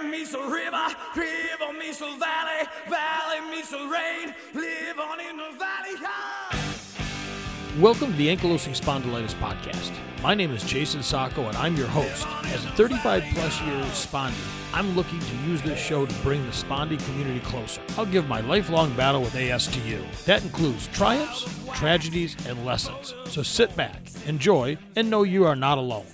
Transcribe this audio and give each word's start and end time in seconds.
Rain 0.00 0.12
a 0.12 0.38
river, 0.48 0.86
river 1.16 1.58
a 1.60 2.18
valley, 2.18 2.68
valley 2.88 3.62
a 3.72 3.90
rain. 3.90 4.34
Live 4.54 4.98
on 5.00 5.18
in 5.18 5.36
the 5.36 5.58
valley. 5.58 5.96
Welcome 7.80 8.12
to 8.12 8.16
the 8.16 8.28
Ankylosing 8.28 8.78
Spondylitis 8.80 9.34
Podcast. 9.34 9.92
My 10.22 10.36
name 10.36 10.52
is 10.52 10.62
Jason 10.62 11.02
Sacco, 11.02 11.48
and 11.48 11.56
I'm 11.56 11.74
your 11.74 11.88
host. 11.88 12.28
As 12.44 12.64
a 12.64 12.70
35 12.70 13.24
plus 13.34 13.60
year 13.62 13.82
spondy, 13.86 14.34
I'm 14.72 14.94
looking 14.94 15.18
to 15.18 15.36
use 15.48 15.62
this 15.62 15.80
show 15.80 16.06
to 16.06 16.14
bring 16.22 16.44
the 16.46 16.52
spondy 16.52 17.04
community 17.06 17.40
closer. 17.40 17.80
I'll 17.96 18.06
give 18.06 18.28
my 18.28 18.40
lifelong 18.42 18.94
battle 18.94 19.22
with 19.22 19.34
AS 19.34 19.66
to 19.66 19.80
you. 19.80 20.04
That 20.26 20.44
includes 20.44 20.86
triumphs, 20.88 21.44
tragedies, 21.74 22.36
and 22.46 22.64
lessons. 22.64 23.14
So 23.24 23.42
sit 23.42 23.74
back, 23.74 24.00
enjoy, 24.26 24.78
and 24.94 25.10
know 25.10 25.24
you 25.24 25.44
are 25.44 25.56
not 25.56 25.78
alone. 25.78 26.06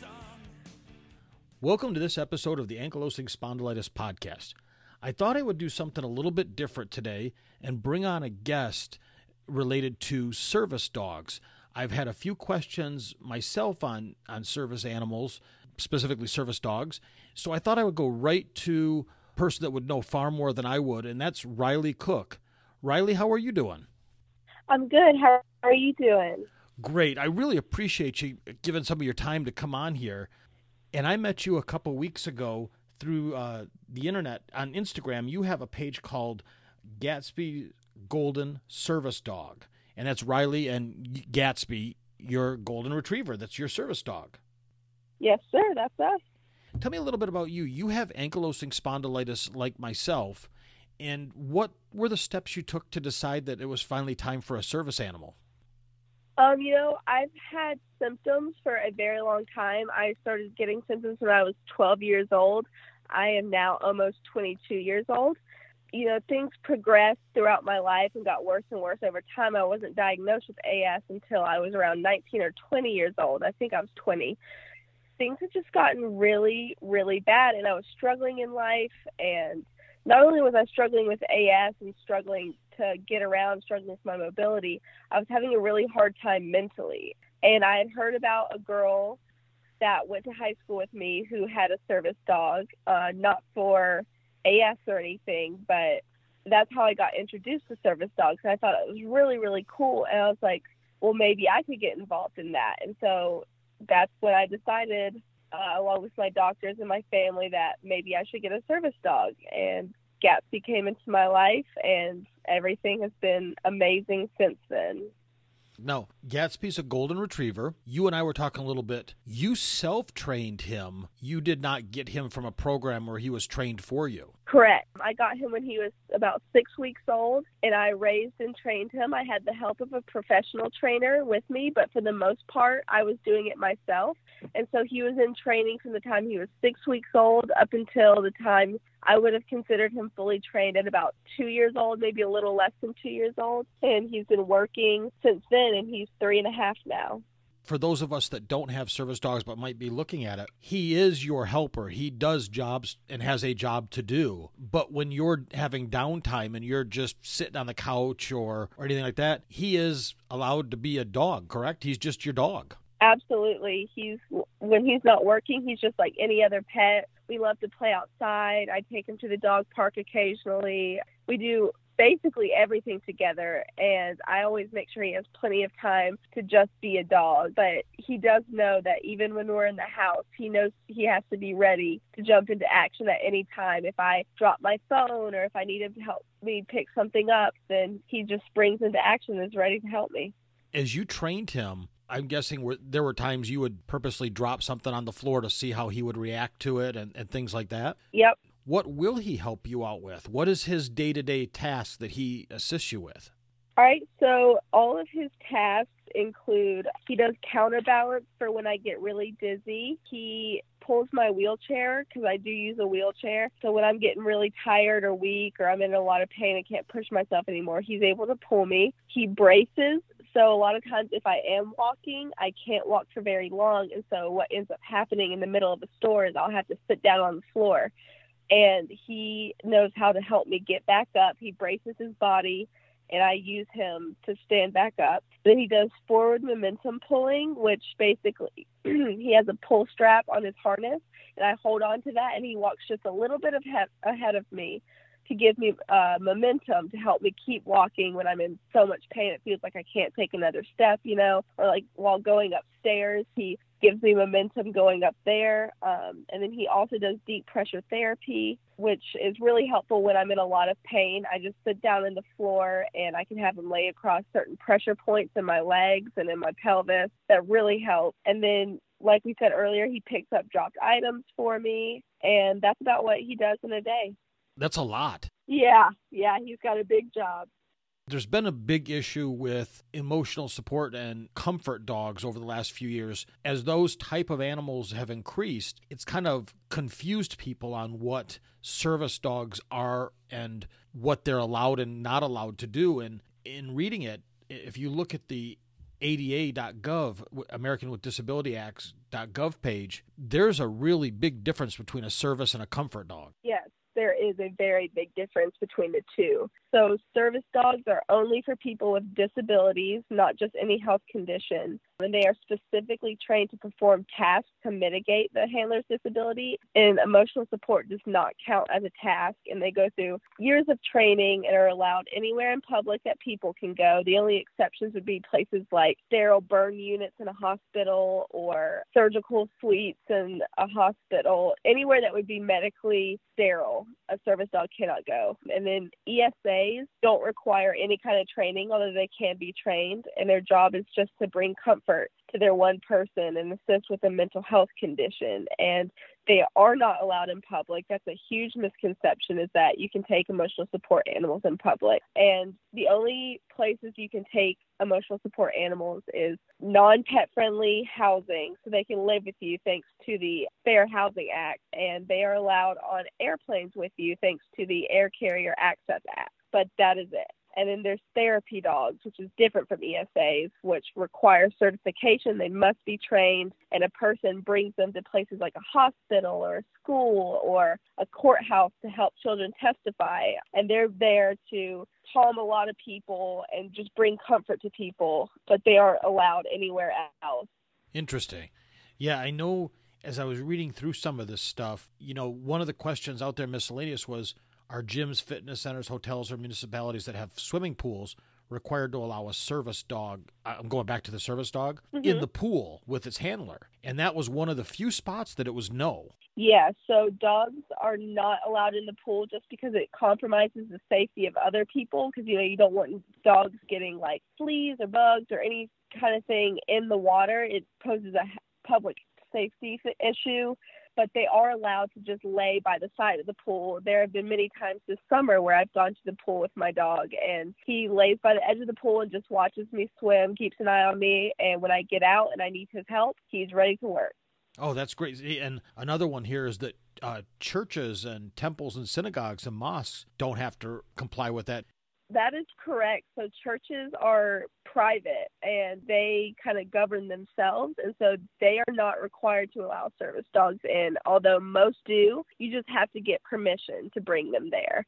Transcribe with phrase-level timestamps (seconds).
[1.65, 4.53] Welcome to this episode of the Ankylosing Spondylitis Podcast.
[5.03, 7.33] I thought I would do something a little bit different today
[7.63, 8.99] and bring on a guest
[9.47, 11.41] related to service dogs.
[11.75, 15.41] I've had a few questions myself on, on service animals,
[15.79, 17.01] specifically service dogs.
[17.33, 20.53] So I thought I would go right to a person that would know far more
[20.53, 22.41] than I would, and that's Riley Cook.
[22.83, 23.87] Riley, how are you doing?
[24.69, 25.15] I'm good.
[25.19, 26.45] How are you doing?
[26.83, 27.17] Great.
[27.17, 30.29] I really appreciate you giving some of your time to come on here.
[30.95, 35.29] And I met you a couple weeks ago through uh, the internet on Instagram.
[35.29, 36.43] You have a page called
[37.01, 37.73] Gatsby
[38.09, 43.37] Golden Service Dog and that's Riley and Gatsby, your golden retriever.
[43.37, 44.39] That's your service dog.
[45.19, 45.63] Yes, sir.
[45.75, 46.21] That's us.
[46.81, 47.65] Tell me a little bit about you.
[47.65, 50.51] You have ankylosing spondylitis like myself.
[50.99, 54.57] And what were the steps you took to decide that it was finally time for
[54.57, 55.37] a service animal?
[56.37, 59.87] Um, you know, I've had symptoms for a very long time.
[59.93, 62.67] I started getting symptoms when I was 12 years old.
[63.09, 65.37] I am now almost 22 years old
[65.95, 69.55] you know, things progressed throughout my life and got worse and worse over time.
[69.55, 73.45] I wasn't diagnosed with AS until I was around 19 or 20 years old.
[73.45, 74.37] I think I was 20.
[75.19, 78.91] Things had just gotten really, really bad, and I was struggling in life.
[79.21, 79.65] And
[80.05, 84.17] not only was I struggling with AS and struggling to get around, struggling with my
[84.17, 84.81] mobility,
[85.11, 87.17] I was having a really hard time mentally.
[87.43, 89.19] And I had heard about a girl
[89.81, 94.03] that went to high school with me who had a service dog, uh, not for
[94.45, 96.03] AS or anything, but
[96.47, 98.41] that's how I got introduced to service dogs.
[98.45, 100.07] And I thought it was really, really cool.
[100.11, 100.63] And I was like,
[101.01, 102.77] well, maybe I could get involved in that.
[102.83, 103.45] And so
[103.89, 105.21] that's when I decided,
[105.53, 108.95] uh, along with my doctors and my family, that maybe I should get a service
[109.03, 109.35] dog.
[109.55, 115.11] And Gatsby came into my life, and everything has been amazing since then.
[115.79, 117.75] No, Gatsby's a golden retriever.
[117.85, 119.15] You and I were talking a little bit.
[119.25, 121.09] You self trained him.
[121.21, 124.35] You did not get him from a program where he was trained for you.
[124.47, 124.87] Correct.
[125.01, 128.93] I got him when he was about six weeks old, and I raised and trained
[128.93, 129.15] him.
[129.15, 132.85] I had the help of a professional trainer with me, but for the most part,
[132.89, 134.19] I was doing it myself.
[134.55, 137.73] And so he was in training from the time he was six weeks old up
[137.73, 142.01] until the time I would have considered him fully trained at about two years old,
[142.01, 143.67] maybe a little less than two years old.
[143.83, 147.23] And he's been working since then, and he's three and a half now
[147.65, 150.49] for those of us that don't have service dogs but might be looking at it,
[150.59, 151.89] he is your helper.
[151.89, 154.51] He does jobs and has a job to do.
[154.59, 159.05] But when you're having downtime and you're just sitting on the couch or, or anything
[159.05, 161.85] like that, he is allowed to be a dog, correct?
[161.85, 162.77] He's just your dog.
[163.01, 163.91] Absolutely.
[163.95, 164.19] He's
[164.61, 167.09] when he's not working, he's just like any other pet.
[167.29, 168.69] We love to play outside.
[168.73, 171.01] I take him to the dog park occasionally.
[171.27, 176.19] We do basically everything together and I always make sure he has plenty of time
[176.35, 177.55] to just be a dog.
[177.55, 181.23] But he does know that even when we're in the house, he knows he has
[181.31, 183.85] to be ready to jump into action at any time.
[183.85, 187.31] If I drop my phone or if I need him to help me pick something
[187.31, 190.33] up, then he just springs into action and is ready to help me.
[190.73, 195.05] As you trained him, I'm guessing there were times you would purposely drop something on
[195.05, 197.97] the floor to see how he would react to it and, and things like that.
[198.13, 198.39] Yep.
[198.67, 200.27] What will he help you out with?
[200.27, 203.31] What is his day to day task that he assists you with?
[203.77, 209.03] All right, so all of his tasks include he does counterbalance for when I get
[209.03, 209.99] really dizzy.
[210.09, 213.51] He pulls my wheelchair because I do use a wheelchair.
[213.61, 216.57] So when I'm getting really tired or weak or I'm in a lot of pain
[216.57, 218.95] and can't push myself anymore, he's able to pull me.
[219.09, 220.01] He braces.
[220.33, 223.91] So a lot of times if I am walking, I can't walk for very long.
[223.93, 226.67] And so what ends up happening in the middle of a store is I'll have
[226.69, 227.93] to sit down on the floor
[228.51, 231.37] and he knows how to help me get back up.
[231.39, 232.69] He braces his body
[233.11, 235.25] and I use him to stand back up.
[235.45, 240.55] Then he does forward momentum pulling, which basically he has a pull strap on his
[240.63, 241.01] harness
[241.37, 244.09] and I hold on to that and he walks just a little bit of he-
[244.09, 244.83] ahead of me
[245.29, 249.03] to give me uh, momentum to help me keep walking when I'm in so much
[249.11, 249.33] pain.
[249.33, 253.25] It feels like I can't take another step, you know, or like while going upstairs,
[253.35, 255.73] he gives me momentum going up there.
[255.83, 260.31] Um, and then he also does deep pressure therapy, which is really helpful when I'm
[260.31, 261.25] in a lot of pain.
[261.31, 264.57] I just sit down in the floor and I can have him lay across certain
[264.57, 268.15] pressure points in my legs and in my pelvis that really help.
[268.25, 272.81] And then like we said earlier, he picks up dropped items for me, and that's
[272.81, 274.15] about what he does in a day.
[274.57, 275.29] That's a lot.
[275.47, 277.49] Yeah, yeah, he's got a big job.
[278.07, 282.89] There's been a big issue with emotional support and comfort dogs over the last few
[282.89, 283.25] years.
[283.47, 289.19] As those type of animals have increased, it's kind of confused people on what service
[289.19, 293.01] dogs are and what they're allowed and not allowed to do.
[293.01, 294.21] And in reading it,
[294.51, 295.57] if you look at the
[296.03, 302.63] ADA.gov, American with Disability Acts.gov page, there's a really big difference between a service and
[302.63, 303.33] a comfort dog.
[303.43, 306.51] Yes, there is a very big difference between the two.
[306.75, 311.81] So, service dogs are only for people with disabilities, not just any health condition.
[312.01, 316.59] And they are specifically trained to perform tasks to mitigate the handler's disability.
[316.75, 319.37] And emotional support does not count as a task.
[319.47, 323.55] And they go through years of training and are allowed anywhere in public that people
[323.59, 324.03] can go.
[324.05, 329.49] The only exceptions would be places like sterile burn units in a hospital or surgical
[329.61, 333.87] suites in a hospital, anywhere that would be medically sterile.
[334.09, 335.39] A service dog cannot go.
[335.55, 340.29] And then ESAs don't require any kind of training, although they can be trained, and
[340.29, 344.11] their job is just to bring comfort to their one person and assist with a
[344.11, 345.47] mental health condition.
[345.59, 345.91] And
[346.27, 347.85] they are not allowed in public.
[347.89, 352.03] That's a huge misconception is that you can take emotional support animals in public.
[352.17, 358.71] And the only places you can take emotional support animals is non-pet friendly housing so
[358.71, 362.77] they can live with you thanks to the Fair Housing Act and they are allowed
[362.79, 367.27] on airplanes with you thanks to the Air Carrier Access Act but that is it.
[367.57, 372.39] And then there's therapy dogs, which is different from ESAs, which require certification.
[372.39, 376.59] They must be trained, and a person brings them to places like a hospital or
[376.59, 380.33] a school or a courthouse to help children testify.
[380.53, 385.31] And they're there to calm a lot of people and just bring comfort to people,
[385.47, 386.93] but they aren't allowed anywhere
[387.23, 387.49] else.
[387.93, 388.49] Interesting.
[388.99, 389.71] Yeah, I know
[390.05, 393.23] as I was reading through some of this stuff, you know, one of the questions
[393.23, 394.35] out there miscellaneous was
[394.71, 398.17] are gyms, fitness centers, hotels, or municipalities that have swimming pools
[398.49, 400.31] required to allow a service dog?
[400.45, 402.05] I'm going back to the service dog mm-hmm.
[402.05, 403.69] in the pool with its handler.
[403.83, 406.15] And that was one of the few spots that it was no.
[406.37, 411.27] Yeah, so dogs are not allowed in the pool just because it compromises the safety
[411.27, 415.27] of other people because you know you don't want dogs getting like fleas or bugs
[415.31, 415.71] or any
[416.01, 417.45] kind of thing in the water.
[417.45, 418.25] It poses a
[418.67, 418.97] public
[419.33, 420.57] safety issue
[420.97, 423.81] but they are allowed to just lay by the side of the pool.
[423.85, 426.73] There have been many times this summer where I've gone to the pool with my
[426.73, 430.35] dog and he lays by the edge of the pool and just watches me swim,
[430.35, 433.17] keeps an eye on me, and when I get out and I need his help,
[433.29, 434.15] he's ready to work.
[434.59, 435.21] Oh, that's great.
[435.21, 440.39] And another one here is that uh, churches and temples and synagogues and mosques don't
[440.39, 441.65] have to comply with that
[442.15, 443.05] that is correct.
[443.17, 449.03] So churches are private and they kind of govern themselves, and so they are not
[449.03, 450.97] required to allow service dogs in.
[451.05, 454.87] Although most do, you just have to get permission to bring them there.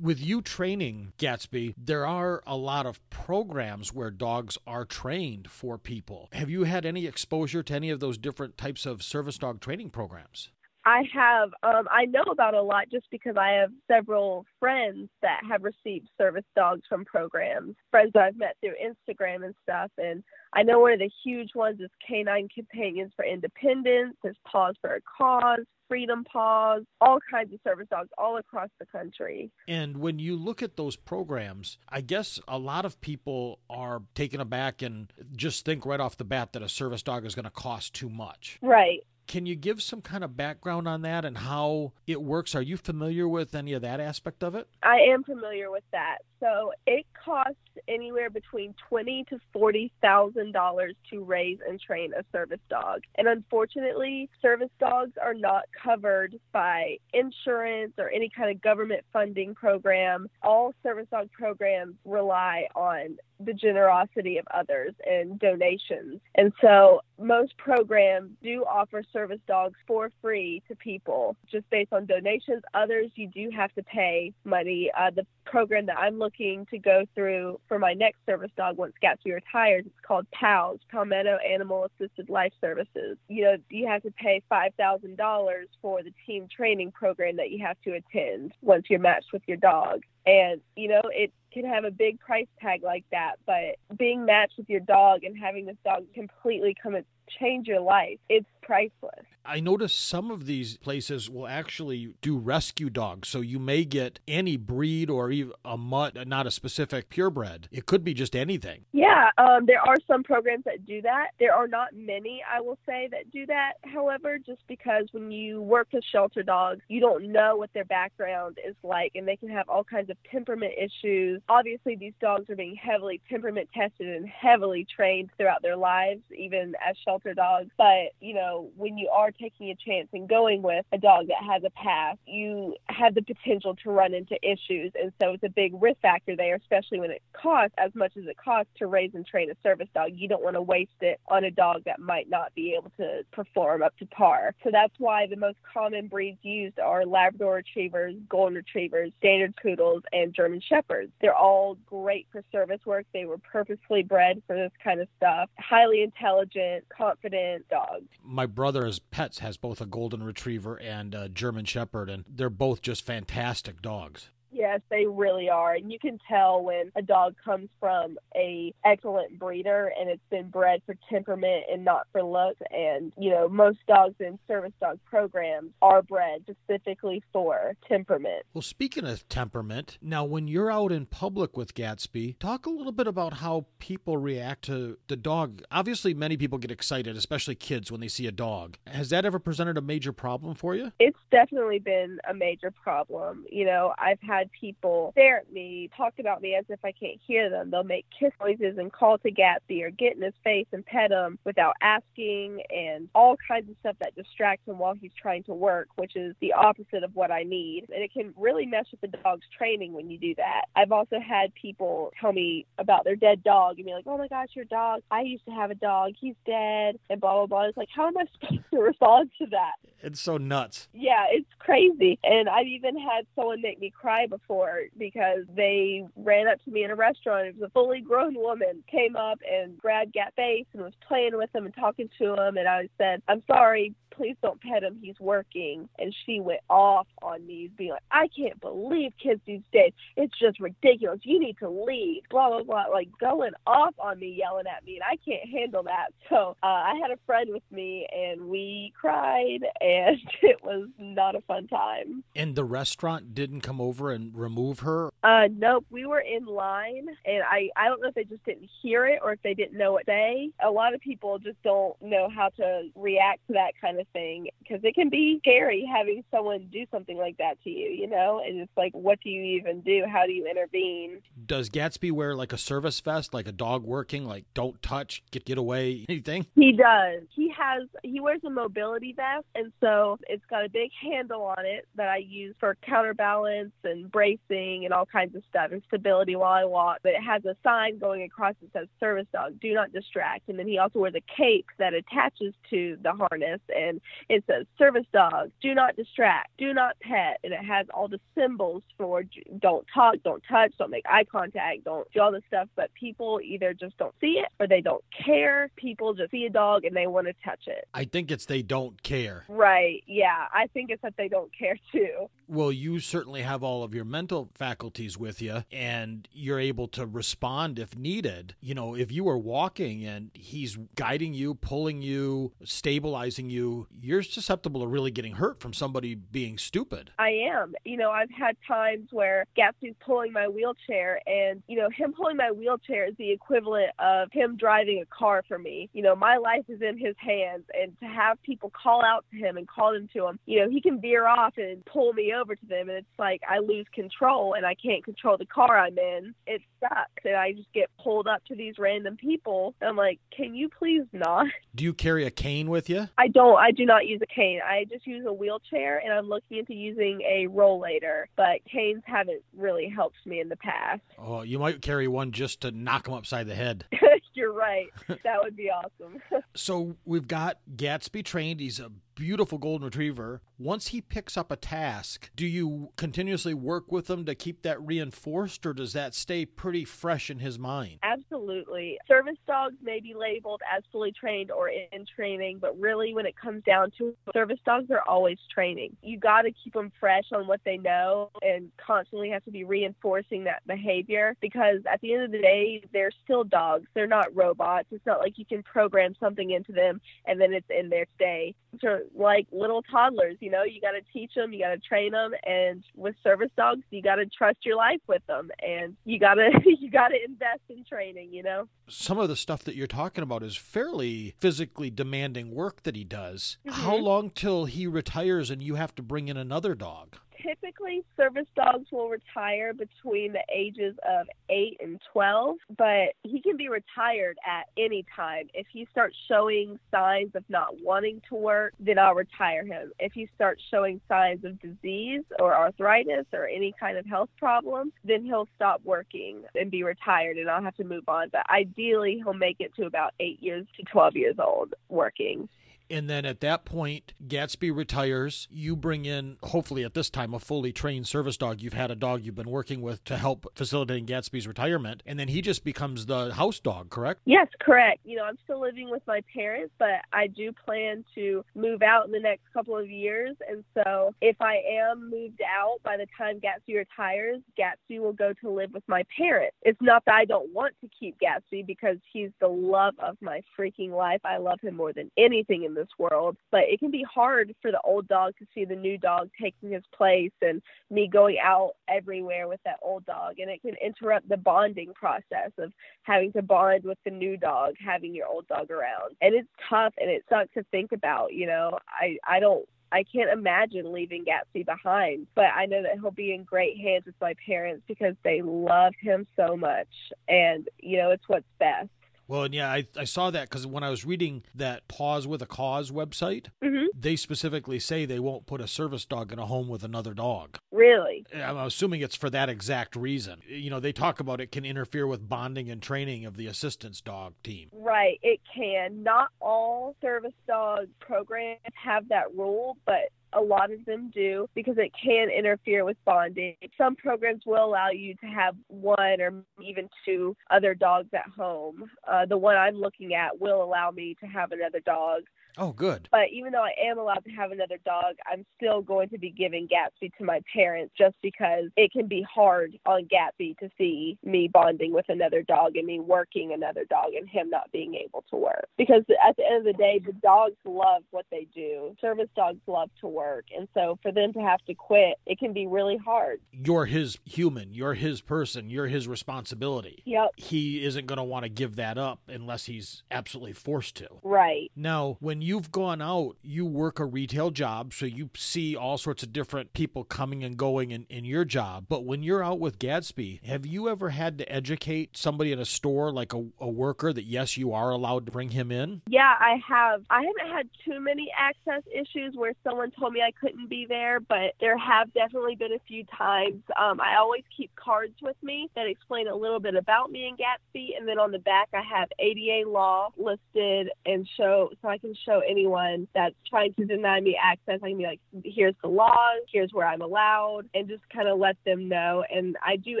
[0.00, 5.76] With you training Gatsby, there are a lot of programs where dogs are trained for
[5.76, 6.30] people.
[6.32, 9.90] Have you had any exposure to any of those different types of service dog training
[9.90, 10.50] programs?
[10.84, 15.40] I have, um, I know about a lot just because I have several friends that
[15.48, 19.90] have received service dogs from programs, friends that I've met through Instagram and stuff.
[19.98, 24.74] And I know one of the huge ones is Canine Companions for Independence, there's Paws
[24.80, 29.50] for a Cause, Freedom Paws, all kinds of service dogs all across the country.
[29.68, 34.40] And when you look at those programs, I guess a lot of people are taken
[34.40, 37.50] aback and just think right off the bat that a service dog is going to
[37.50, 38.58] cost too much.
[38.62, 39.04] Right.
[39.32, 42.54] Can you give some kind of background on that and how it works?
[42.54, 44.68] Are you familiar with any of that aspect of it?
[44.82, 46.18] I am familiar with that.
[46.38, 47.54] So it costs
[47.88, 53.04] anywhere between twenty to forty thousand dollars to raise and train a service dog.
[53.14, 59.54] And unfortunately, service dogs are not covered by insurance or any kind of government funding
[59.54, 60.28] program.
[60.42, 66.20] All service dog programs rely on the generosity of others and donations.
[66.34, 72.06] And so most programs do offer service dogs for free to people just based on
[72.06, 72.62] donations.
[72.74, 74.90] Others you do have to pay money.
[74.98, 78.94] Uh, the program that I'm looking to go through for my next service dog once
[79.02, 83.18] Gatsby retires, it's called PAALS, Palmetto Animal Assisted Life Services.
[83.28, 87.76] You know, you have to pay $5,000 for the team training program that you have
[87.84, 90.02] to attend once you're matched with your dog.
[90.26, 94.54] And, you know, it can have a big price tag like that, but being matched
[94.56, 97.04] with your dog and having this dog completely come and
[97.38, 98.18] change your life.
[98.28, 99.24] It's priceless.
[99.44, 103.28] I notice some of these places will actually do rescue dogs.
[103.28, 107.68] So you may get any breed or even a mutt, not a specific purebred.
[107.72, 108.84] It could be just anything.
[108.92, 111.30] Yeah, um, there are some programs that do that.
[111.40, 113.72] There are not many, I will say, that do that.
[113.82, 118.58] However, just because when you work with shelter dogs, you don't know what their background
[118.64, 121.41] is like, and they can have all kinds of temperament issues.
[121.48, 126.74] Obviously, these dogs are being heavily temperament tested and heavily trained throughout their lives, even
[126.86, 127.70] as shelter dogs.
[127.76, 131.42] But, you know, when you are taking a chance and going with a dog that
[131.44, 134.92] has a past, you have the potential to run into issues.
[135.00, 138.24] And so it's a big risk factor there, especially when it costs as much as
[138.26, 140.12] it costs to raise and train a service dog.
[140.14, 143.22] You don't want to waste it on a dog that might not be able to
[143.32, 144.54] perform up to par.
[144.64, 150.02] So that's why the most common breeds used are Labrador Retrievers, Golden Retrievers, Standard Poodles,
[150.12, 151.12] and German Shepherds.
[151.34, 153.06] All great for service work.
[153.12, 155.50] They were purposefully bred for this kind of stuff.
[155.58, 158.06] Highly intelligent, confident dogs.
[158.22, 162.82] My brother's pets, has both a golden retriever and a German shepherd, and they're both
[162.82, 164.30] just fantastic dogs.
[164.52, 165.74] Yes, they really are.
[165.74, 170.48] And you can tell when a dog comes from a excellent breeder and it's been
[170.48, 172.60] bred for temperament and not for looks.
[172.70, 178.44] And, you know, most dogs in service dog programs are bred specifically for temperament.
[178.52, 182.92] Well, speaking of temperament, now when you're out in public with Gatsby, talk a little
[182.92, 185.62] bit about how people react to the dog.
[185.70, 188.76] Obviously, many people get excited, especially kids, when they see a dog.
[188.86, 190.92] Has that ever presented a major problem for you?
[190.98, 193.46] It's definitely been a major problem.
[193.50, 196.92] You know, I've had had people stare at me, talk about me as if I
[196.92, 197.70] can't hear them.
[197.70, 201.10] They'll make kiss noises and call to Gatsby or get in his face and pet
[201.10, 205.54] him without asking and all kinds of stuff that distracts him while he's trying to
[205.54, 207.86] work, which is the opposite of what I need.
[207.92, 210.62] And it can really mess with the dog's training when you do that.
[210.74, 214.28] I've also had people tell me about their dead dog and be like, oh my
[214.28, 217.68] gosh, your dog, I used to have a dog, he's dead, and blah, blah, blah.
[217.68, 219.74] It's like, how am I supposed to respond to that?
[220.02, 220.88] It's so nuts.
[220.92, 222.18] Yeah, it's crazy.
[222.24, 226.84] And I've even had someone make me cry before because they ran up to me
[226.84, 227.46] in a restaurant.
[227.46, 231.36] It was a fully grown woman, came up and grabbed Gat Face and was playing
[231.36, 232.56] with him and talking to him.
[232.56, 234.98] And I said, I'm sorry, please don't pet him.
[235.00, 235.88] He's working.
[235.98, 239.92] And she went off on me, being like, I can't believe kids these days.
[240.16, 241.20] It's just ridiculous.
[241.22, 242.22] You need to leave.
[242.30, 242.84] Blah, blah, blah.
[242.92, 245.00] Like going off on me, yelling at me.
[245.00, 246.08] And I can't handle that.
[246.28, 251.34] So uh, I had a friend with me and we cried and it was not
[251.34, 252.24] a fun time.
[252.36, 255.10] And the restaurant didn't come over and remove her?
[255.22, 255.84] Uh, nope.
[255.90, 259.20] We were in line and I, I don't know if they just didn't hear it
[259.22, 260.50] or if they didn't know what to say.
[260.64, 264.48] A lot of people just don't know how to react to that kind of thing
[264.60, 268.42] because it can be scary having someone do something like that to you, you know?
[268.44, 270.04] And it's like, what do you even do?
[270.10, 271.20] How do you intervene?
[271.46, 275.44] Does Gatsby wear like a service vest, like a dog working, like don't touch, get
[275.44, 276.46] get away, anything?
[276.54, 277.22] He does.
[277.34, 281.64] He has he wears a mobility vest and so it's got a big handle on
[281.64, 286.36] it that I use for counterbalance and bracing and all kinds of stuff and stability
[286.36, 286.98] while I walk.
[287.02, 290.48] But it has a sign going across that says service dog, do not distract.
[290.48, 294.66] And then he also wears a cape that attaches to the harness and it says
[294.78, 299.24] service dog, do not distract, do not pet, and it has all the symbols for
[299.58, 302.68] don't talk, don't touch, don't make eye contact, don't do all this stuff.
[302.76, 305.70] But people either just don't see it or they don't care.
[305.76, 307.86] People just see a dog and they want to touch it.
[307.94, 309.44] I think it's they don't care.
[309.48, 310.02] Right.
[310.06, 310.46] Yeah.
[310.52, 312.28] I think it's that they don't care too.
[312.52, 317.06] Well, you certainly have all of your mental faculties with you and you're able to
[317.06, 318.56] respond if needed.
[318.60, 324.22] You know, if you are walking and he's guiding you, pulling you, stabilizing you, you're
[324.22, 327.10] susceptible to really getting hurt from somebody being stupid.
[327.18, 327.72] I am.
[327.86, 332.36] You know, I've had times where Gatsby's pulling my wheelchair, and, you know, him pulling
[332.36, 335.88] my wheelchair is the equivalent of him driving a car for me.
[335.94, 339.38] You know, my life is in his hands, and to have people call out to
[339.38, 342.34] him and call them to him, you know, he can veer off and pull me
[342.34, 345.78] over to them, and it's like I lose control and I can't control the car
[345.78, 346.34] I'm in.
[346.46, 349.74] It sucks, and I just get pulled up to these random people.
[349.80, 351.46] I'm like, can you please not?
[351.74, 353.08] Do you carry a cane with you?
[353.18, 353.58] I don't.
[353.58, 354.60] I do not use a cane.
[354.64, 358.24] I just use a wheelchair, and I'm looking into using a rollator.
[358.36, 361.02] But canes haven't really helped me in the past.
[361.18, 363.84] Oh, you might carry one just to knock them upside the head.
[364.34, 364.86] You're right.
[365.08, 366.20] That would be awesome.
[366.54, 368.60] so we've got Gatsby trained.
[368.60, 370.42] He's a beautiful golden retriever.
[370.58, 374.80] Once he picks up a task, do you continuously work with him to keep that
[374.80, 377.98] reinforced, or does that stay pretty fresh in his mind?
[378.02, 378.98] Absolutely.
[379.08, 383.36] Service dogs may be labeled as fully trained or in training, but really when it
[383.36, 385.96] comes down to it, service dogs are always training.
[386.02, 389.64] You got to keep them fresh on what they know and constantly have to be
[389.64, 393.86] reinforcing that behavior because at the end of the day, they're still dogs.
[393.94, 394.88] They're not robots.
[394.90, 398.54] It's not like you can program something into them and then it's in their stay.
[398.80, 402.12] They're like little toddlers, you know, you got to teach them, you got to train
[402.12, 406.18] them and with service dogs, you got to trust your life with them and you
[406.18, 408.68] got to you got to invest in training, you know.
[408.88, 413.04] Some of the stuff that you're talking about is fairly physically demanding work that he
[413.04, 413.58] does.
[413.66, 413.82] Mm-hmm.
[413.82, 417.16] How long till he retires and you have to bring in another dog?
[417.42, 423.56] Typically service dogs will retire between the ages of 8 and 12, but he can
[423.56, 425.48] be retired at any time.
[425.54, 429.92] If he starts showing signs of not wanting to work, then I'll retire him.
[429.98, 434.92] If he starts showing signs of disease or arthritis or any kind of health problem,
[435.04, 438.28] then he'll stop working and be retired and I'll have to move on.
[438.30, 442.48] But ideally, he'll make it to about 8 years to 12 years old working.
[442.92, 445.48] And then at that point, Gatsby retires.
[445.50, 448.60] You bring in, hopefully at this time, a fully trained service dog.
[448.60, 452.02] You've had a dog you've been working with to help facilitating Gatsby's retirement.
[452.04, 454.20] And then he just becomes the house dog, correct?
[454.26, 455.00] Yes, correct.
[455.04, 459.06] You know, I'm still living with my parents, but I do plan to move out
[459.06, 460.36] in the next couple of years.
[460.46, 465.32] And so if I am moved out by the time Gatsby retires, Gatsby will go
[465.40, 466.56] to live with my parents.
[466.60, 470.42] It's not that I don't want to keep Gatsby because he's the love of my
[470.58, 471.22] freaking life.
[471.24, 474.70] I love him more than anything in this world, but it can be hard for
[474.70, 478.72] the old dog to see the new dog taking his place and me going out
[478.88, 480.38] everywhere with that old dog.
[480.38, 482.72] And it can interrupt the bonding process of
[483.02, 486.16] having to bond with the new dog, having your old dog around.
[486.20, 488.78] And it's tough and it sucks to think about, you know.
[488.88, 493.34] I, I don't I can't imagine leaving Gatsby behind, but I know that he'll be
[493.34, 496.88] in great hands with my parents because they love him so much.
[497.28, 498.88] And, you know, it's what's best.
[499.32, 502.42] Well, and yeah, I, I saw that because when I was reading that Paws with
[502.42, 506.46] a Cause website, hmm they specifically say they won't put a service dog in a
[506.46, 507.58] home with another dog.
[507.70, 508.26] Really?
[508.34, 510.40] I'm assuming it's for that exact reason.
[510.46, 514.00] You know, they talk about it can interfere with bonding and training of the assistance
[514.00, 514.70] dog team.
[514.72, 516.02] Right, it can.
[516.02, 521.76] Not all service dog programs have that rule, but a lot of them do because
[521.78, 523.56] it can interfere with bonding.
[523.76, 528.84] Some programs will allow you to have one or even two other dogs at home.
[529.10, 532.22] Uh, the one I'm looking at will allow me to have another dog.
[532.58, 533.08] Oh, good.
[533.10, 536.30] But even though I am allowed to have another dog, I'm still going to be
[536.30, 541.18] giving Gatsby to my parents just because it can be hard on Gatsby to see
[541.24, 545.24] me bonding with another dog and me working another dog and him not being able
[545.30, 545.68] to work.
[545.78, 548.94] Because at the end of the day, the dogs love what they do.
[549.00, 550.44] Service dogs love to work.
[550.56, 553.40] And so for them to have to quit, it can be really hard.
[553.52, 557.02] You're his human, you're his person, you're his responsibility.
[557.06, 557.30] Yep.
[557.36, 561.08] He isn't going to want to give that up unless he's absolutely forced to.
[561.22, 561.70] Right.
[561.74, 566.22] Now, when you've gone out, you work a retail job, so you see all sorts
[566.22, 568.86] of different people coming and going in, in your job.
[568.88, 572.64] But when you're out with Gatsby, have you ever had to educate somebody in a
[572.64, 576.02] store, like a, a worker, that yes, you are allowed to bring him in?
[576.08, 577.02] Yeah, I have.
[577.10, 581.20] I haven't had too many access issues where someone told me I couldn't be there,
[581.20, 583.62] but there have definitely been a few times.
[583.80, 587.38] Um, I always keep cards with me that explain a little bit about me and
[587.38, 591.98] Gatsby, and then on the back I have ADA law listed and show so I
[591.98, 594.80] can show anyone that's trying to deny me access.
[594.82, 598.38] I can be like, here's the laws, here's where I'm allowed, and just kind of
[598.38, 599.24] let them know.
[599.30, 600.00] And I do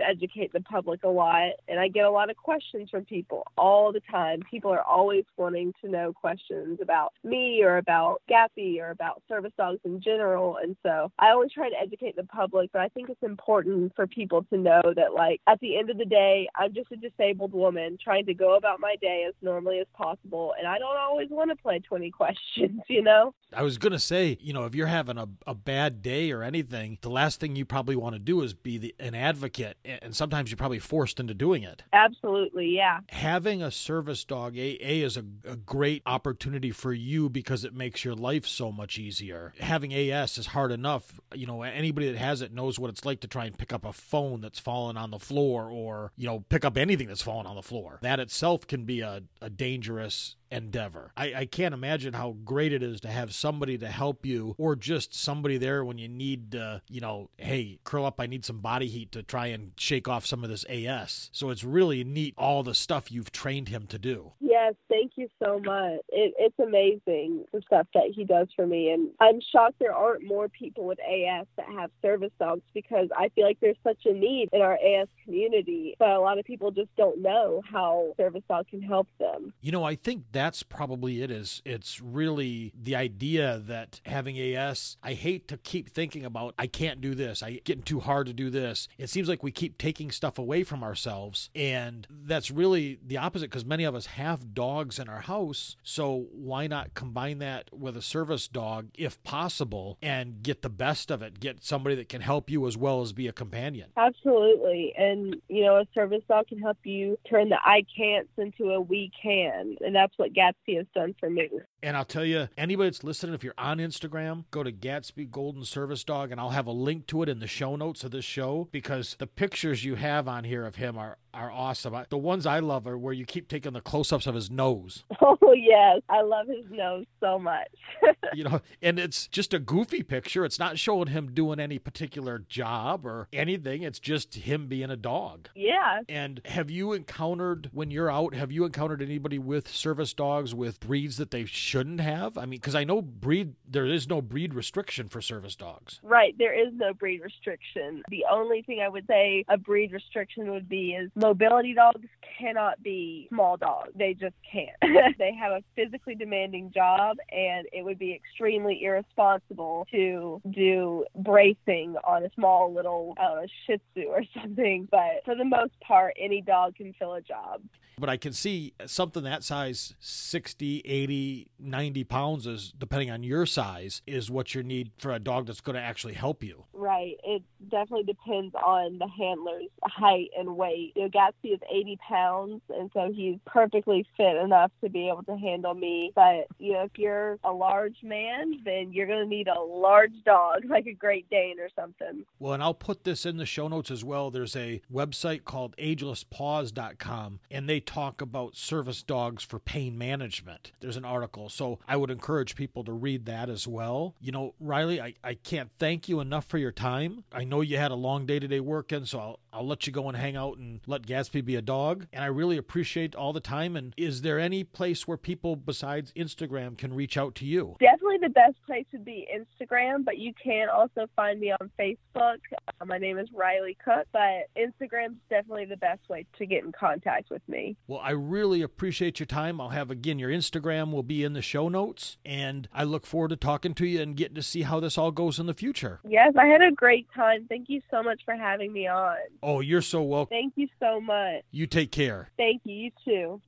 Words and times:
educate 0.00 0.52
the 0.52 0.60
public 0.60 1.04
a 1.04 1.08
lot, 1.08 1.50
and 1.68 1.78
I 1.78 1.88
get 1.88 2.04
a 2.04 2.10
lot 2.10 2.30
of 2.30 2.36
questions 2.36 2.90
from 2.90 3.04
people 3.04 3.44
all 3.56 3.92
the 3.92 4.00
time. 4.10 4.40
People 4.50 4.72
are 4.72 4.82
always 4.82 5.24
wanting 5.36 5.72
to 5.82 5.90
know 5.90 6.12
questions 6.12 6.78
about 6.82 7.12
me 7.24 7.62
or 7.62 7.78
about 7.78 8.22
Gatsby 8.30 8.80
or 8.80 8.90
about 8.90 9.22
service 9.28 9.52
dogs 9.56 9.80
in 9.84 10.00
general. 10.00 10.58
And 10.62 10.76
so 10.82 11.10
I 11.18 11.30
always 11.30 11.52
try 11.52 11.68
to 11.68 11.80
educate 11.80 12.16
the 12.16 12.24
public, 12.24 12.70
but 12.72 12.82
I 12.82 12.88
think 12.88 13.10
it's 13.10 13.22
important 13.22 13.92
for 13.94 14.06
people 14.06 14.44
to 14.50 14.56
know 14.56 14.82
that, 14.96 15.14
like, 15.14 15.40
at 15.46 15.60
the 15.60 15.76
end 15.76 15.90
of 15.90 15.98
the 15.98 16.04
day, 16.04 16.48
I'm 16.56 16.74
just 16.74 16.92
a 16.92 16.96
disabled 16.96 17.52
woman 17.52 17.98
trying 18.02 18.26
to 18.26 18.34
go 18.34 18.56
about 18.56 18.80
my 18.80 18.96
day 19.00 19.26
as 19.28 19.34
normally 19.42 19.78
as 19.80 19.86
possible, 19.94 20.54
and 20.58 20.66
I 20.66 20.78
don't 20.78 20.96
always 20.96 21.28
want 21.30 21.50
to 21.50 21.56
play 21.56 21.78
20 21.78 22.10
questions, 22.22 22.80
you 22.88 23.02
know? 23.02 23.34
I 23.54 23.62
was 23.62 23.76
going 23.76 23.92
to 23.92 23.98
say, 23.98 24.38
you 24.40 24.54
know, 24.54 24.64
if 24.64 24.74
you're 24.74 24.86
having 24.86 25.18
a, 25.18 25.28
a 25.46 25.54
bad 25.54 26.00
day 26.00 26.30
or 26.30 26.42
anything, 26.42 26.96
the 27.02 27.10
last 27.10 27.38
thing 27.38 27.54
you 27.54 27.66
probably 27.66 27.96
want 27.96 28.14
to 28.14 28.18
do 28.18 28.40
is 28.40 28.54
be 28.54 28.78
the, 28.78 28.94
an 28.98 29.14
advocate. 29.14 29.76
And 29.84 30.16
sometimes 30.16 30.50
you're 30.50 30.56
probably 30.56 30.78
forced 30.78 31.20
into 31.20 31.34
doing 31.34 31.62
it. 31.62 31.82
Absolutely, 31.92 32.74
yeah. 32.74 33.00
Having 33.08 33.62
a 33.62 33.70
service 33.70 34.24
dog, 34.24 34.56
A, 34.56 34.78
a 34.80 35.02
is 35.02 35.18
a, 35.18 35.24
a 35.46 35.56
great 35.56 36.02
opportunity 36.06 36.70
for 36.70 36.94
you 36.94 37.28
because 37.28 37.64
it 37.64 37.74
makes 37.74 38.06
your 38.06 38.14
life 38.14 38.46
so 38.46 38.72
much 38.72 38.98
easier. 38.98 39.52
Having 39.60 39.92
AS 39.92 40.38
is 40.38 40.46
hard 40.46 40.72
enough. 40.72 41.20
You 41.34 41.46
know, 41.46 41.62
anybody 41.62 42.10
that 42.10 42.18
has 42.18 42.40
it 42.40 42.54
knows 42.54 42.78
what 42.78 42.88
it's 42.88 43.04
like 43.04 43.20
to 43.20 43.28
try 43.28 43.44
and 43.44 43.58
pick 43.58 43.72
up 43.72 43.84
a 43.84 43.92
phone 43.92 44.40
that's 44.40 44.58
fallen 44.58 44.96
on 44.96 45.10
the 45.10 45.18
floor 45.18 45.68
or, 45.68 46.12
you 46.16 46.26
know, 46.26 46.40
pick 46.48 46.64
up 46.64 46.78
anything 46.78 47.08
that's 47.08 47.22
fallen 47.22 47.46
on 47.46 47.56
the 47.56 47.62
floor. 47.62 47.98
That 48.00 48.18
itself 48.18 48.66
can 48.66 48.84
be 48.84 49.00
a, 49.00 49.24
a 49.42 49.50
dangerous 49.50 50.36
endeavor. 50.52 51.12
I, 51.16 51.34
I 51.34 51.46
can't 51.46 51.74
imagine 51.74 52.14
how 52.14 52.36
great 52.44 52.72
it 52.72 52.82
is 52.82 53.00
to 53.00 53.08
have 53.08 53.34
somebody 53.34 53.78
to 53.78 53.88
help 53.88 54.24
you 54.24 54.54
or 54.58 54.76
just 54.76 55.14
somebody 55.14 55.58
there 55.58 55.84
when 55.84 55.98
you 55.98 56.08
need, 56.08 56.54
uh, 56.54 56.80
you 56.88 57.00
know, 57.00 57.30
hey, 57.38 57.78
curl 57.84 58.04
up, 58.04 58.20
I 58.20 58.26
need 58.26 58.44
some 58.44 58.58
body 58.58 58.86
heat 58.86 59.10
to 59.12 59.22
try 59.22 59.46
and 59.46 59.72
shake 59.76 60.06
off 60.08 60.26
some 60.26 60.44
of 60.44 60.50
this 60.50 60.64
AS. 60.68 61.30
So 61.32 61.50
it's 61.50 61.64
really 61.64 62.04
neat 62.04 62.34
all 62.36 62.62
the 62.62 62.74
stuff 62.74 63.10
you've 63.10 63.32
trained 63.32 63.68
him 63.68 63.86
to 63.88 63.98
do. 63.98 64.32
Yes, 64.40 64.74
thank 64.88 65.12
you 65.16 65.28
so 65.42 65.58
much. 65.58 66.00
It, 66.10 66.34
it's 66.38 66.58
amazing 66.58 67.46
the 67.52 67.62
stuff 67.62 67.86
that 67.94 68.12
he 68.14 68.24
does 68.24 68.48
for 68.54 68.66
me. 68.66 68.90
And 68.90 69.08
I'm 69.18 69.40
shocked 69.40 69.76
there 69.78 69.94
aren't 69.94 70.24
more 70.24 70.48
people 70.48 70.84
with 70.84 70.98
AS 71.00 71.46
that 71.56 71.66
have 71.74 71.90
service 72.02 72.32
dogs 72.38 72.62
because 72.74 73.08
I 73.16 73.30
feel 73.30 73.46
like 73.46 73.58
there's 73.60 73.76
such 73.82 74.04
a 74.04 74.12
need 74.12 74.50
in 74.52 74.60
our 74.60 74.74
AS 74.74 75.08
community, 75.24 75.96
but 75.98 76.10
a 76.10 76.20
lot 76.20 76.38
of 76.38 76.44
people 76.44 76.70
just 76.70 76.94
don't 76.96 77.22
know 77.22 77.62
how 77.70 78.12
service 78.18 78.42
dog 78.48 78.66
can 78.68 78.82
help 78.82 79.08
them. 79.18 79.52
You 79.62 79.72
know, 79.72 79.84
I 79.84 79.94
think 79.94 80.24
that's 80.42 80.64
probably 80.64 81.22
it 81.22 81.30
is 81.30 81.62
it's 81.64 82.00
really 82.00 82.72
the 82.74 82.96
idea 82.96 83.62
that 83.64 84.00
having 84.06 84.36
AS, 84.36 84.96
I 85.00 85.12
hate 85.12 85.46
to 85.48 85.56
keep 85.56 85.88
thinking 85.88 86.24
about 86.24 86.54
I 86.58 86.66
can't 86.66 87.00
do 87.00 87.14
this. 87.14 87.44
I 87.44 87.60
getting 87.62 87.84
too 87.84 88.00
hard 88.00 88.26
to 88.26 88.32
do 88.32 88.50
this. 88.50 88.88
It 88.98 89.08
seems 89.08 89.28
like 89.28 89.44
we 89.44 89.52
keep 89.52 89.78
taking 89.78 90.10
stuff 90.10 90.38
away 90.38 90.64
from 90.64 90.82
ourselves 90.82 91.48
and 91.54 92.08
that's 92.10 92.50
really 92.50 92.98
the 93.06 93.18
opposite 93.18 93.50
because 93.50 93.64
many 93.64 93.84
of 93.84 93.94
us 93.94 94.06
have 94.06 94.52
dogs 94.52 94.98
in 94.98 95.08
our 95.08 95.20
house. 95.20 95.76
So 95.84 96.26
why 96.32 96.66
not 96.66 96.94
combine 96.94 97.38
that 97.38 97.70
with 97.72 97.96
a 97.96 98.02
service 98.02 98.48
dog 98.48 98.88
if 98.98 99.22
possible 99.22 99.96
and 100.02 100.42
get 100.42 100.62
the 100.62 100.70
best 100.70 101.12
of 101.12 101.22
it? 101.22 101.38
Get 101.38 101.62
somebody 101.62 101.94
that 101.94 102.08
can 102.08 102.20
help 102.20 102.50
you 102.50 102.66
as 102.66 102.76
well 102.76 103.00
as 103.00 103.12
be 103.12 103.28
a 103.28 103.32
companion. 103.32 103.90
Absolutely. 103.96 104.92
And, 104.98 105.36
you 105.48 105.64
know, 105.64 105.76
a 105.76 105.86
service 105.94 106.22
dog 106.28 106.48
can 106.48 106.58
help 106.58 106.78
you 106.82 107.16
turn 107.30 107.48
the 107.48 107.58
I 107.64 107.84
can'ts 107.96 108.30
into 108.38 108.72
a 108.72 108.80
we 108.80 109.12
can. 109.22 109.76
And 109.80 109.94
that's 109.94 110.16
what 110.16 110.31
Gatsby 110.32 110.76
has 110.78 110.86
done 110.94 111.14
for 111.20 111.30
me. 111.30 111.48
And 111.82 111.96
I'll 111.96 112.04
tell 112.04 112.24
you, 112.24 112.48
anybody 112.56 112.90
that's 112.90 113.02
listening, 113.02 113.34
if 113.34 113.42
you're 113.42 113.54
on 113.58 113.78
Instagram, 113.78 114.44
go 114.52 114.62
to 114.62 114.70
Gatsby 114.70 115.30
Golden 115.30 115.64
Service 115.64 116.04
Dog, 116.04 116.30
and 116.30 116.40
I'll 116.40 116.50
have 116.50 116.66
a 116.66 116.72
link 116.72 117.08
to 117.08 117.22
it 117.22 117.28
in 117.28 117.40
the 117.40 117.48
show 117.48 117.74
notes 117.74 118.04
of 118.04 118.12
this 118.12 118.24
show 118.24 118.68
because 118.70 119.16
the 119.18 119.26
pictures 119.26 119.84
you 119.84 119.96
have 119.96 120.28
on 120.28 120.44
here 120.44 120.64
of 120.64 120.76
him 120.76 120.96
are 120.96 121.18
are 121.34 121.50
awesome. 121.50 121.96
The 122.10 122.18
ones 122.18 122.46
I 122.46 122.58
love 122.58 122.86
are 122.86 122.98
where 122.98 123.12
you 123.12 123.24
keep 123.24 123.48
taking 123.48 123.72
the 123.72 123.80
close 123.80 124.12
ups 124.12 124.26
of 124.26 124.34
his 124.34 124.50
nose. 124.50 125.04
Oh, 125.44 125.54
yes. 125.54 126.00
I 126.08 126.22
love 126.22 126.46
his 126.46 126.64
nose 126.70 127.04
so 127.20 127.38
much. 127.38 127.68
you 128.32 128.42
know, 128.42 128.62
and 128.80 128.98
it's 128.98 129.26
just 129.26 129.52
a 129.52 129.58
goofy 129.58 130.02
picture. 130.02 130.46
It's 130.46 130.58
not 130.58 130.78
showing 130.78 131.08
him 131.08 131.34
doing 131.34 131.60
any 131.60 131.78
particular 131.78 132.38
job 132.48 133.04
or 133.04 133.28
anything. 133.34 133.82
It's 133.82 133.98
just 133.98 134.34
him 134.34 134.66
being 134.66 134.88
a 134.90 134.96
dog. 134.96 135.50
Yeah. 135.54 136.00
And 136.08 136.40
have 136.46 136.70
you 136.70 136.94
encountered, 136.94 137.68
when 137.72 137.90
you're 137.90 138.10
out, 138.10 138.34
have 138.34 138.50
you 138.50 138.64
encountered 138.64 139.02
anybody 139.02 139.38
with 139.38 139.68
service 139.68 140.14
dogs 140.14 140.54
with 140.54 140.80
breeds 140.80 141.18
that 141.18 141.32
they 141.32 141.44
shouldn't 141.72 142.02
have? 142.02 142.36
I 142.36 142.42
mean, 142.42 142.60
because 142.60 142.74
I 142.74 142.84
know 142.84 143.00
breed, 143.00 143.54
there 143.66 143.86
is 143.86 144.06
no 144.06 144.20
breed 144.20 144.52
restriction 144.52 145.08
for 145.08 145.22
service 145.22 145.56
dogs. 145.56 146.00
Right. 146.02 146.36
There 146.36 146.52
is 146.52 146.70
no 146.74 146.92
breed 146.92 147.22
restriction. 147.22 148.02
The 148.10 148.26
only 148.30 148.60
thing 148.60 148.80
I 148.80 148.90
would 148.90 149.06
say 149.06 149.46
a 149.48 149.56
breed 149.56 149.90
restriction 149.90 150.50
would 150.50 150.68
be 150.68 150.90
is 150.90 151.10
mobility 151.14 151.72
dogs 151.72 152.06
cannot 152.38 152.82
be 152.82 153.26
small 153.30 153.56
dogs. 153.56 153.88
They 153.94 154.12
just 154.12 154.34
can't. 154.50 154.76
they 155.18 155.32
have 155.34 155.52
a 155.52 155.62
physically 155.74 156.14
demanding 156.14 156.72
job, 156.74 157.16
and 157.30 157.66
it 157.72 157.82
would 157.82 157.98
be 157.98 158.12
extremely 158.12 158.84
irresponsible 158.84 159.86
to 159.92 160.42
do 160.50 161.06
bracing 161.16 161.96
on 162.04 162.22
a 162.22 162.30
small 162.34 162.74
little, 162.74 163.14
I 163.18 163.46
Shih 163.66 163.80
Tzu 163.94 164.08
or 164.08 164.24
something. 164.38 164.88
But 164.90 165.24
for 165.24 165.34
the 165.34 165.46
most 165.46 165.72
part, 165.80 166.14
any 166.20 166.42
dog 166.42 166.76
can 166.76 166.92
fill 166.98 167.14
a 167.14 167.22
job. 167.22 167.62
But 167.98 168.08
I 168.08 168.16
can 168.16 168.32
see 168.32 168.74
something 168.86 169.22
that 169.24 169.44
size 169.44 169.94
60, 170.00 170.82
80, 170.84 171.48
90 171.62 172.04
pounds 172.04 172.46
is, 172.46 172.72
depending 172.76 173.10
on 173.10 173.22
your 173.22 173.46
size, 173.46 174.02
is 174.06 174.30
what 174.30 174.54
you 174.54 174.62
need 174.62 174.90
for 174.98 175.12
a 175.12 175.18
dog 175.18 175.46
that's 175.46 175.60
going 175.60 175.76
to 175.76 175.82
actually 175.82 176.14
help 176.14 176.42
you. 176.42 176.64
Right. 176.72 177.16
It 177.24 177.42
definitely 177.70 178.04
depends 178.04 178.54
on 178.54 178.98
the 178.98 179.08
handler's 179.08 179.68
height 179.82 180.30
and 180.36 180.56
weight. 180.56 180.92
You 180.96 181.02
know, 181.02 181.08
Gatsby 181.08 181.54
is 181.54 181.60
80 181.70 181.98
pounds, 182.08 182.60
and 182.68 182.90
so 182.92 183.12
he's 183.14 183.38
perfectly 183.46 184.06
fit 184.16 184.36
enough 184.36 184.72
to 184.82 184.90
be 184.90 185.08
able 185.08 185.22
to 185.24 185.36
handle 185.36 185.74
me. 185.74 186.12
But, 186.14 186.46
you 186.58 186.72
know, 186.72 186.82
if 186.82 186.92
you're 186.96 187.38
a 187.44 187.52
large 187.52 187.96
man, 188.02 188.60
then 188.64 188.92
you're 188.92 189.06
going 189.06 189.22
to 189.22 189.28
need 189.28 189.48
a 189.48 189.60
large 189.60 190.14
dog, 190.24 190.64
like 190.68 190.86
a 190.86 190.92
Great 190.92 191.28
Dane 191.30 191.60
or 191.60 191.68
something. 191.76 192.24
Well, 192.38 192.54
and 192.54 192.62
I'll 192.62 192.74
put 192.74 193.04
this 193.04 193.24
in 193.24 193.36
the 193.36 193.46
show 193.46 193.68
notes 193.68 193.90
as 193.90 194.04
well. 194.04 194.30
There's 194.30 194.56
a 194.56 194.82
website 194.92 195.44
called 195.44 195.76
agelesspaws.com, 195.76 197.40
and 197.50 197.68
they 197.68 197.80
talk 197.80 198.20
about 198.20 198.56
service 198.56 199.02
dogs 199.02 199.42
for 199.42 199.58
pain 199.58 199.96
management. 199.96 200.72
There's 200.80 200.96
an 200.96 201.04
article. 201.04 201.48
So 201.52 201.78
I 201.86 201.96
would 201.96 202.10
encourage 202.10 202.54
people 202.54 202.84
to 202.84 202.92
read 202.92 203.26
that 203.26 203.48
as 203.48 203.66
well. 203.66 204.14
You 204.20 204.32
know, 204.32 204.54
Riley, 204.60 205.00
I, 205.00 205.14
I 205.22 205.34
can't 205.34 205.70
thank 205.78 206.08
you 206.08 206.20
enough 206.20 206.46
for 206.46 206.58
your 206.58 206.72
time. 206.72 207.24
I 207.32 207.44
know 207.44 207.60
you 207.60 207.78
had 207.78 207.90
a 207.90 207.96
long 207.96 208.26
day 208.26 208.38
today 208.38 208.60
working, 208.60 209.04
so 209.04 209.18
I'll, 209.18 209.40
I'll 209.52 209.66
let 209.66 209.86
you 209.86 209.92
go 209.92 210.08
and 210.08 210.16
hang 210.16 210.36
out 210.36 210.58
and 210.58 210.80
let 210.86 211.02
Gatsby 211.02 211.44
be 211.44 211.56
a 211.56 211.62
dog. 211.62 212.06
And 212.12 212.24
I 212.24 212.28
really 212.28 212.56
appreciate 212.56 213.14
all 213.14 213.32
the 213.32 213.40
time. 213.40 213.76
And 213.76 213.92
is 213.96 214.22
there 214.22 214.38
any 214.38 214.64
place 214.64 215.06
where 215.06 215.16
people 215.16 215.56
besides 215.56 216.12
Instagram 216.12 216.76
can 216.78 216.94
reach 216.94 217.16
out 217.16 217.34
to 217.36 217.44
you? 217.44 217.76
Definitely 217.80 218.18
the 218.22 218.30
best 218.30 218.56
place 218.66 218.86
would 218.92 219.04
be 219.04 219.28
Instagram, 219.32 220.04
but 220.04 220.18
you 220.18 220.32
can 220.42 220.68
also 220.68 221.06
find 221.16 221.40
me 221.40 221.52
on 221.52 221.70
Facebook. 221.78 222.38
Uh, 222.80 222.84
my 222.84 222.98
name 222.98 223.18
is 223.18 223.28
Riley 223.34 223.76
Cook, 223.84 224.06
but 224.12 224.48
Instagram's 224.56 225.18
definitely 225.28 225.66
the 225.66 225.76
best 225.76 226.08
way 226.08 226.26
to 226.38 226.46
get 226.46 226.64
in 226.64 226.72
contact 226.72 227.30
with 227.30 227.42
me. 227.48 227.76
Well, 227.86 228.00
I 228.00 228.10
really 228.10 228.62
appreciate 228.62 229.18
your 229.18 229.26
time. 229.26 229.60
I'll 229.60 229.70
have 229.70 229.90
again 229.90 230.18
your 230.18 230.30
Instagram 230.30 230.92
will 230.92 231.02
be 231.02 231.24
in 231.24 231.32
the 231.42 231.48
show 231.48 231.68
notes, 231.68 232.18
and 232.24 232.68
I 232.72 232.84
look 232.84 233.04
forward 233.04 233.30
to 233.30 233.36
talking 233.36 233.74
to 233.74 233.86
you 233.86 234.00
and 234.00 234.16
getting 234.16 234.36
to 234.36 234.42
see 234.42 234.62
how 234.62 234.78
this 234.78 234.96
all 234.96 235.10
goes 235.10 235.40
in 235.40 235.46
the 235.46 235.54
future. 235.54 235.98
Yes, 236.08 236.34
I 236.38 236.46
had 236.46 236.62
a 236.62 236.70
great 236.70 237.08
time. 237.14 237.46
Thank 237.48 237.68
you 237.68 237.82
so 237.90 238.02
much 238.02 238.20
for 238.24 238.34
having 238.34 238.72
me 238.72 238.86
on. 238.86 239.16
Oh, 239.42 239.60
you're 239.60 239.82
so 239.82 240.02
welcome. 240.02 240.30
Thank 240.30 240.52
you 240.56 240.68
so 240.78 241.00
much. 241.00 241.42
You 241.50 241.66
take 241.66 241.90
care. 241.90 242.28
Thank 242.36 242.62
you. 242.64 242.74
You 242.74 242.90
too. 243.04 243.40